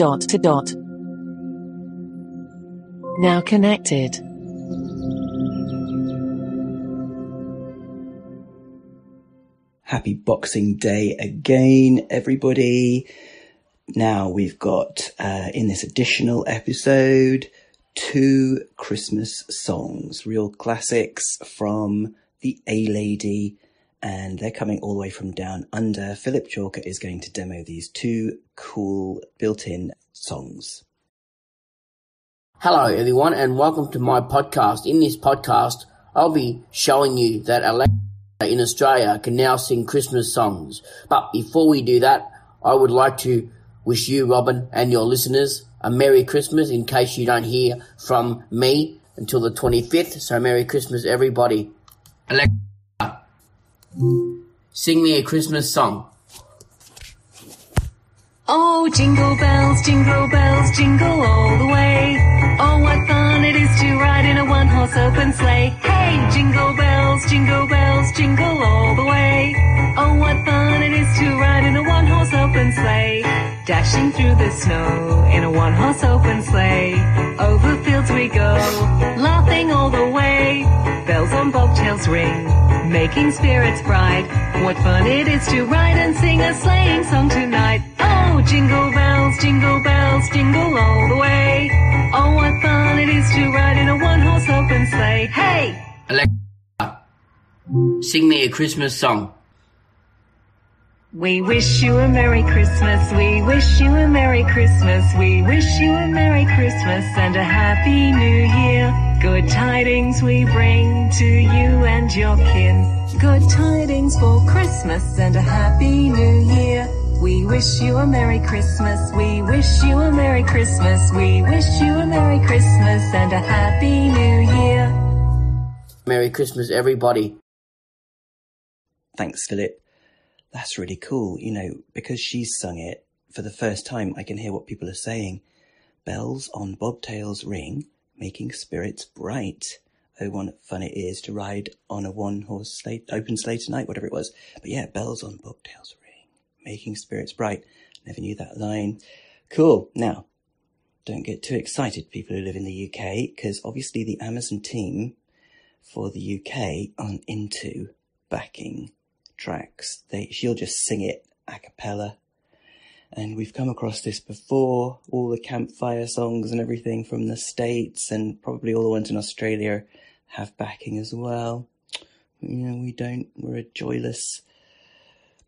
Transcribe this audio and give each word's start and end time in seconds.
dot 0.00 0.22
to 0.22 0.38
dot. 0.38 0.72
Now 3.18 3.42
connected. 3.42 4.14
Happy 9.82 10.14
Boxing 10.14 10.76
Day 10.78 11.18
again, 11.20 12.06
everybody. 12.08 13.10
Now 13.94 14.30
we've 14.30 14.58
got, 14.58 15.10
uh, 15.18 15.48
in 15.52 15.68
this 15.68 15.82
additional 15.82 16.46
episode, 16.48 17.50
two 17.94 18.60
Christmas 18.78 19.44
songs, 19.50 20.24
real 20.24 20.48
classics 20.48 21.36
from 21.44 22.14
the 22.40 22.58
A 22.66 22.86
Lady, 22.86 23.58
and 24.02 24.38
they're 24.38 24.50
coming 24.50 24.80
all 24.80 24.94
the 24.94 25.00
way 25.00 25.10
from 25.10 25.32
down 25.32 25.66
under. 25.72 26.14
Phillip 26.14 26.48
Chalker 26.48 26.80
is 26.84 26.98
going 26.98 27.20
to 27.20 27.32
demo 27.32 27.62
these 27.64 27.88
two 27.88 28.38
cool 28.56 29.20
built-in 29.38 29.92
songs. 30.12 30.84
Hello, 32.58 32.84
everyone, 32.84 33.34
and 33.34 33.56
welcome 33.56 33.90
to 33.92 33.98
my 33.98 34.20
podcast. 34.20 34.86
In 34.86 35.00
this 35.00 35.16
podcast, 35.16 35.86
I'll 36.14 36.32
be 36.32 36.62
showing 36.70 37.16
you 37.16 37.42
that 37.44 37.64
Alexa 37.64 37.94
in 38.42 38.60
Australia 38.60 39.18
can 39.22 39.36
now 39.36 39.56
sing 39.56 39.86
Christmas 39.86 40.32
songs. 40.32 40.82
But 41.08 41.32
before 41.32 41.68
we 41.68 41.82
do 41.82 42.00
that, 42.00 42.30
I 42.62 42.74
would 42.74 42.90
like 42.90 43.18
to 43.18 43.50
wish 43.84 44.08
you, 44.08 44.26
Robin, 44.26 44.68
and 44.72 44.92
your 44.92 45.04
listeners 45.04 45.64
a 45.80 45.90
Merry 45.90 46.24
Christmas 46.24 46.68
in 46.68 46.84
case 46.84 47.16
you 47.16 47.24
don't 47.24 47.44
hear 47.44 47.76
from 47.98 48.44
me 48.50 49.00
until 49.16 49.40
the 49.40 49.50
25th. 49.50 50.20
So, 50.20 50.38
Merry 50.38 50.64
Christmas, 50.64 51.06
everybody. 51.06 51.70
Alexa, 52.28 52.52
sing 54.72 55.02
me 55.02 55.16
a 55.16 55.22
Christmas 55.22 55.72
song. 55.72 56.06
Oh, 58.48 58.88
jingle 58.92 59.36
bells, 59.36 59.80
jingle 59.82 60.28
bells, 60.28 60.76
jingle 60.76 61.22
all 61.22 61.58
the 61.58 61.66
way. 61.66 62.18
Oh, 62.58 62.78
what 62.82 63.06
fun 63.06 63.44
it 63.44 63.54
is 63.54 63.80
to 63.80 63.96
ride 63.98 64.24
in 64.24 64.38
a 64.38 64.44
one-horse 64.44 64.96
open 64.96 65.32
sleigh. 65.32 65.68
Hey, 65.82 66.28
jingle 66.32 66.74
bells, 66.76 67.24
jingle 67.30 67.66
bells, 67.68 68.10
jingle 68.16 68.62
all 68.64 68.96
the 68.96 69.04
way. 69.04 69.54
Oh, 69.96 70.14
what 70.18 70.44
fun 70.44 70.82
it 70.82 70.92
is 70.92 71.18
to 71.20 71.26
ride 71.38 71.64
in 71.64 71.76
a 71.76 71.82
one-horse 71.82 72.32
open 72.34 72.72
sleigh. 72.72 73.22
Dashing 73.66 74.10
through 74.12 74.34
the 74.34 74.50
snow 74.50 75.28
in 75.32 75.44
a 75.44 75.50
one-horse 75.50 76.02
open 76.02 76.42
sleigh. 76.42 76.94
Over 77.38 77.76
fields 77.84 78.10
we 78.10 78.26
go, 78.28 78.54
laughing 79.16 79.70
all 79.70 79.90
the 79.90 80.10
way. 80.10 80.64
Bells 81.06 81.32
on 81.32 81.52
bobtails 81.52 82.08
ring, 82.10 82.46
making 82.86 83.32
spirits 83.32 83.82
bright. 83.82 84.24
What 84.64 84.76
fun 84.76 85.06
it 85.06 85.28
is 85.28 85.46
to 85.48 85.64
ride 85.64 85.96
and 85.96 86.14
sing 86.16 86.40
a 86.40 86.54
sleighing 86.54 87.04
song 87.04 87.28
tonight. 87.28 87.82
Oh, 87.98 88.42
jingle 88.46 88.90
bells, 88.92 89.38
jingle 89.38 89.82
bells, 89.82 90.28
jingle 90.30 90.78
all 90.78 91.08
the 91.08 91.16
way. 91.16 91.70
Oh, 92.14 92.34
what 92.34 92.62
fun 92.62 92.98
it 92.98 93.08
is 93.08 93.30
to 93.34 93.52
ride 93.52 93.76
in 93.76 93.88
a 93.88 93.96
one-horse 93.96 94.48
open 94.48 94.86
sleigh. 94.86 95.26
Hey! 95.26 95.86
Alexa, 96.08 97.02
sing 98.02 98.28
me 98.28 98.44
a 98.44 98.48
Christmas 98.48 98.98
song. 98.98 99.32
We 101.12 101.42
wish 101.42 101.82
you 101.82 101.98
a 101.98 102.08
Merry 102.08 102.44
Christmas. 102.44 103.12
We 103.12 103.42
wish 103.42 103.80
you 103.80 103.94
a 103.96 104.06
Merry 104.06 104.44
Christmas. 104.44 105.04
We 105.18 105.42
wish 105.42 105.66
you 105.80 105.90
a 105.90 106.06
Merry 106.06 106.44
Christmas 106.44 107.04
and 107.16 107.34
a 107.34 107.42
Happy 107.42 108.12
New 108.12 108.46
Year. 108.62 109.09
Good 109.20 109.50
tidings 109.50 110.22
we 110.22 110.46
bring 110.46 111.10
to 111.10 111.26
you 111.26 111.84
and 111.84 112.10
your 112.14 112.36
kin. 112.38 113.06
Good 113.18 113.42
tidings 113.50 114.18
for 114.18 114.42
Christmas 114.46 115.18
and 115.18 115.36
a 115.36 115.42
Happy 115.42 116.08
New 116.08 116.54
Year. 116.54 116.88
We 117.20 117.44
wish 117.44 117.82
you 117.82 117.98
a 117.98 118.06
Merry 118.06 118.40
Christmas. 118.40 119.12
We 119.14 119.42
wish 119.42 119.82
you 119.82 119.98
a 119.98 120.10
Merry 120.10 120.42
Christmas. 120.42 121.12
We 121.14 121.42
wish 121.42 121.66
you 121.82 121.92
a 121.92 122.06
Merry 122.06 122.38
Christmas 122.46 123.02
and 123.12 123.30
a 123.34 123.40
Happy 123.40 124.08
New 124.08 124.40
Year. 124.58 124.88
Merry 126.06 126.30
Christmas, 126.30 126.70
everybody. 126.70 127.36
Thanks, 129.18 129.46
Phillip. 129.46 129.82
That's 130.50 130.78
really 130.78 130.96
cool. 130.96 131.38
You 131.38 131.52
know, 131.52 131.70
because 131.92 132.20
she's 132.20 132.56
sung 132.58 132.78
it 132.78 133.04
for 133.34 133.42
the 133.42 133.50
first 133.50 133.84
time, 133.84 134.14
I 134.16 134.22
can 134.22 134.38
hear 134.38 134.54
what 134.54 134.66
people 134.66 134.88
are 134.88 134.94
saying. 134.94 135.42
Bells 136.06 136.48
on 136.54 136.74
bobtails 136.74 137.46
ring, 137.46 137.84
making 138.20 138.52
spirits 138.52 139.04
bright. 139.04 139.78
Oh, 140.20 140.28
what 140.28 140.62
fun 140.62 140.82
it 140.82 140.92
is 140.94 141.20
to 141.22 141.32
ride 141.32 141.70
on 141.88 142.04
a 142.04 142.10
one 142.10 142.42
horse 142.42 142.78
sleigh, 142.82 143.02
open 143.10 143.38
sleigh 143.38 143.56
tonight, 143.56 143.88
whatever 143.88 144.06
it 144.06 144.12
was. 144.12 144.32
But 144.54 144.70
yeah, 144.70 144.86
bells 144.86 145.22
on 145.22 145.38
bobtails 145.38 145.94
ring, 146.02 146.28
making 146.64 146.96
spirits 146.96 147.32
bright. 147.32 147.64
Never 148.06 148.20
knew 148.20 148.34
that 148.36 148.58
line. 148.58 149.00
Cool. 149.48 149.90
Now, 149.94 150.26
don't 151.06 151.22
get 151.22 151.42
too 151.42 151.56
excited, 151.56 152.10
people 152.10 152.36
who 152.36 152.42
live 152.42 152.56
in 152.56 152.64
the 152.64 152.92
UK, 152.92 153.34
because 153.34 153.60
obviously 153.64 154.04
the 154.04 154.20
Amazon 154.20 154.60
team 154.60 155.14
for 155.80 156.10
the 156.10 156.40
UK 156.40 156.90
aren't 156.98 157.24
into 157.26 157.88
backing 158.28 158.90
tracks. 159.36 160.04
They, 160.10 160.28
she'll 160.30 160.54
just 160.54 160.76
sing 160.84 161.00
it 161.00 161.26
a 161.48 161.58
cappella. 161.58 162.18
And 163.12 163.36
we've 163.36 163.52
come 163.52 163.68
across 163.68 164.02
this 164.02 164.20
before, 164.20 165.00
all 165.10 165.28
the 165.28 165.40
campfire 165.40 166.06
songs 166.06 166.52
and 166.52 166.60
everything 166.60 167.04
from 167.04 167.26
the 167.26 167.36
States 167.36 168.10
and 168.10 168.40
probably 168.40 168.72
all 168.72 168.84
the 168.84 168.88
ones 168.88 169.10
in 169.10 169.16
Australia 169.16 169.84
have 170.26 170.56
backing 170.56 170.98
as 170.98 171.12
well. 171.12 171.66
You 172.40 172.56
know, 172.56 172.82
we 172.82 172.92
don't, 172.92 173.26
we're 173.36 173.58
a 173.58 173.64
joyless, 173.74 174.42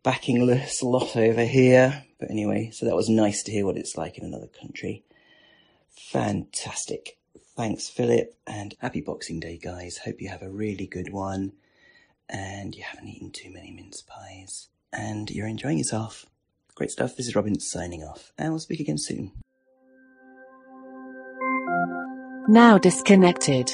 backingless 0.03 0.83
lot 0.83 1.15
over 1.15 1.45
here. 1.45 2.03
But 2.19 2.29
anyway, 2.29 2.71
so 2.71 2.85
that 2.85 2.95
was 2.95 3.09
nice 3.09 3.43
to 3.43 3.51
hear 3.51 3.65
what 3.65 3.77
it's 3.77 3.97
like 3.97 4.17
in 4.17 4.25
another 4.25 4.47
country. 4.47 5.03
Fantastic. 5.89 7.17
Thanks, 7.55 7.87
Phillip, 7.87 8.35
and 8.45 8.75
happy 8.79 9.01
Boxing 9.01 9.39
Day, 9.39 9.57
guys. 9.57 9.99
Hope 9.99 10.21
you 10.21 10.29
have 10.29 10.41
a 10.41 10.49
really 10.49 10.87
good 10.87 11.13
one 11.13 11.53
and 12.27 12.75
you 12.75 12.83
haven't 12.83 13.07
eaten 13.07 13.31
too 13.31 13.51
many 13.51 13.71
mince 13.71 14.01
pies 14.01 14.69
and 14.91 15.29
you're 15.29 15.47
enjoying 15.47 15.77
yourself. 15.77 16.25
Great 16.83 16.91
stuff. 16.91 17.15
This 17.15 17.27
is 17.27 17.35
Robin 17.37 17.57
signing 17.61 18.03
off 18.03 18.33
and 18.37 18.49
we'll 18.49 18.59
speak 18.59 18.81
again 18.81 18.97
soon. 18.97 19.31
Now 22.49 22.77
disconnected. 22.77 23.73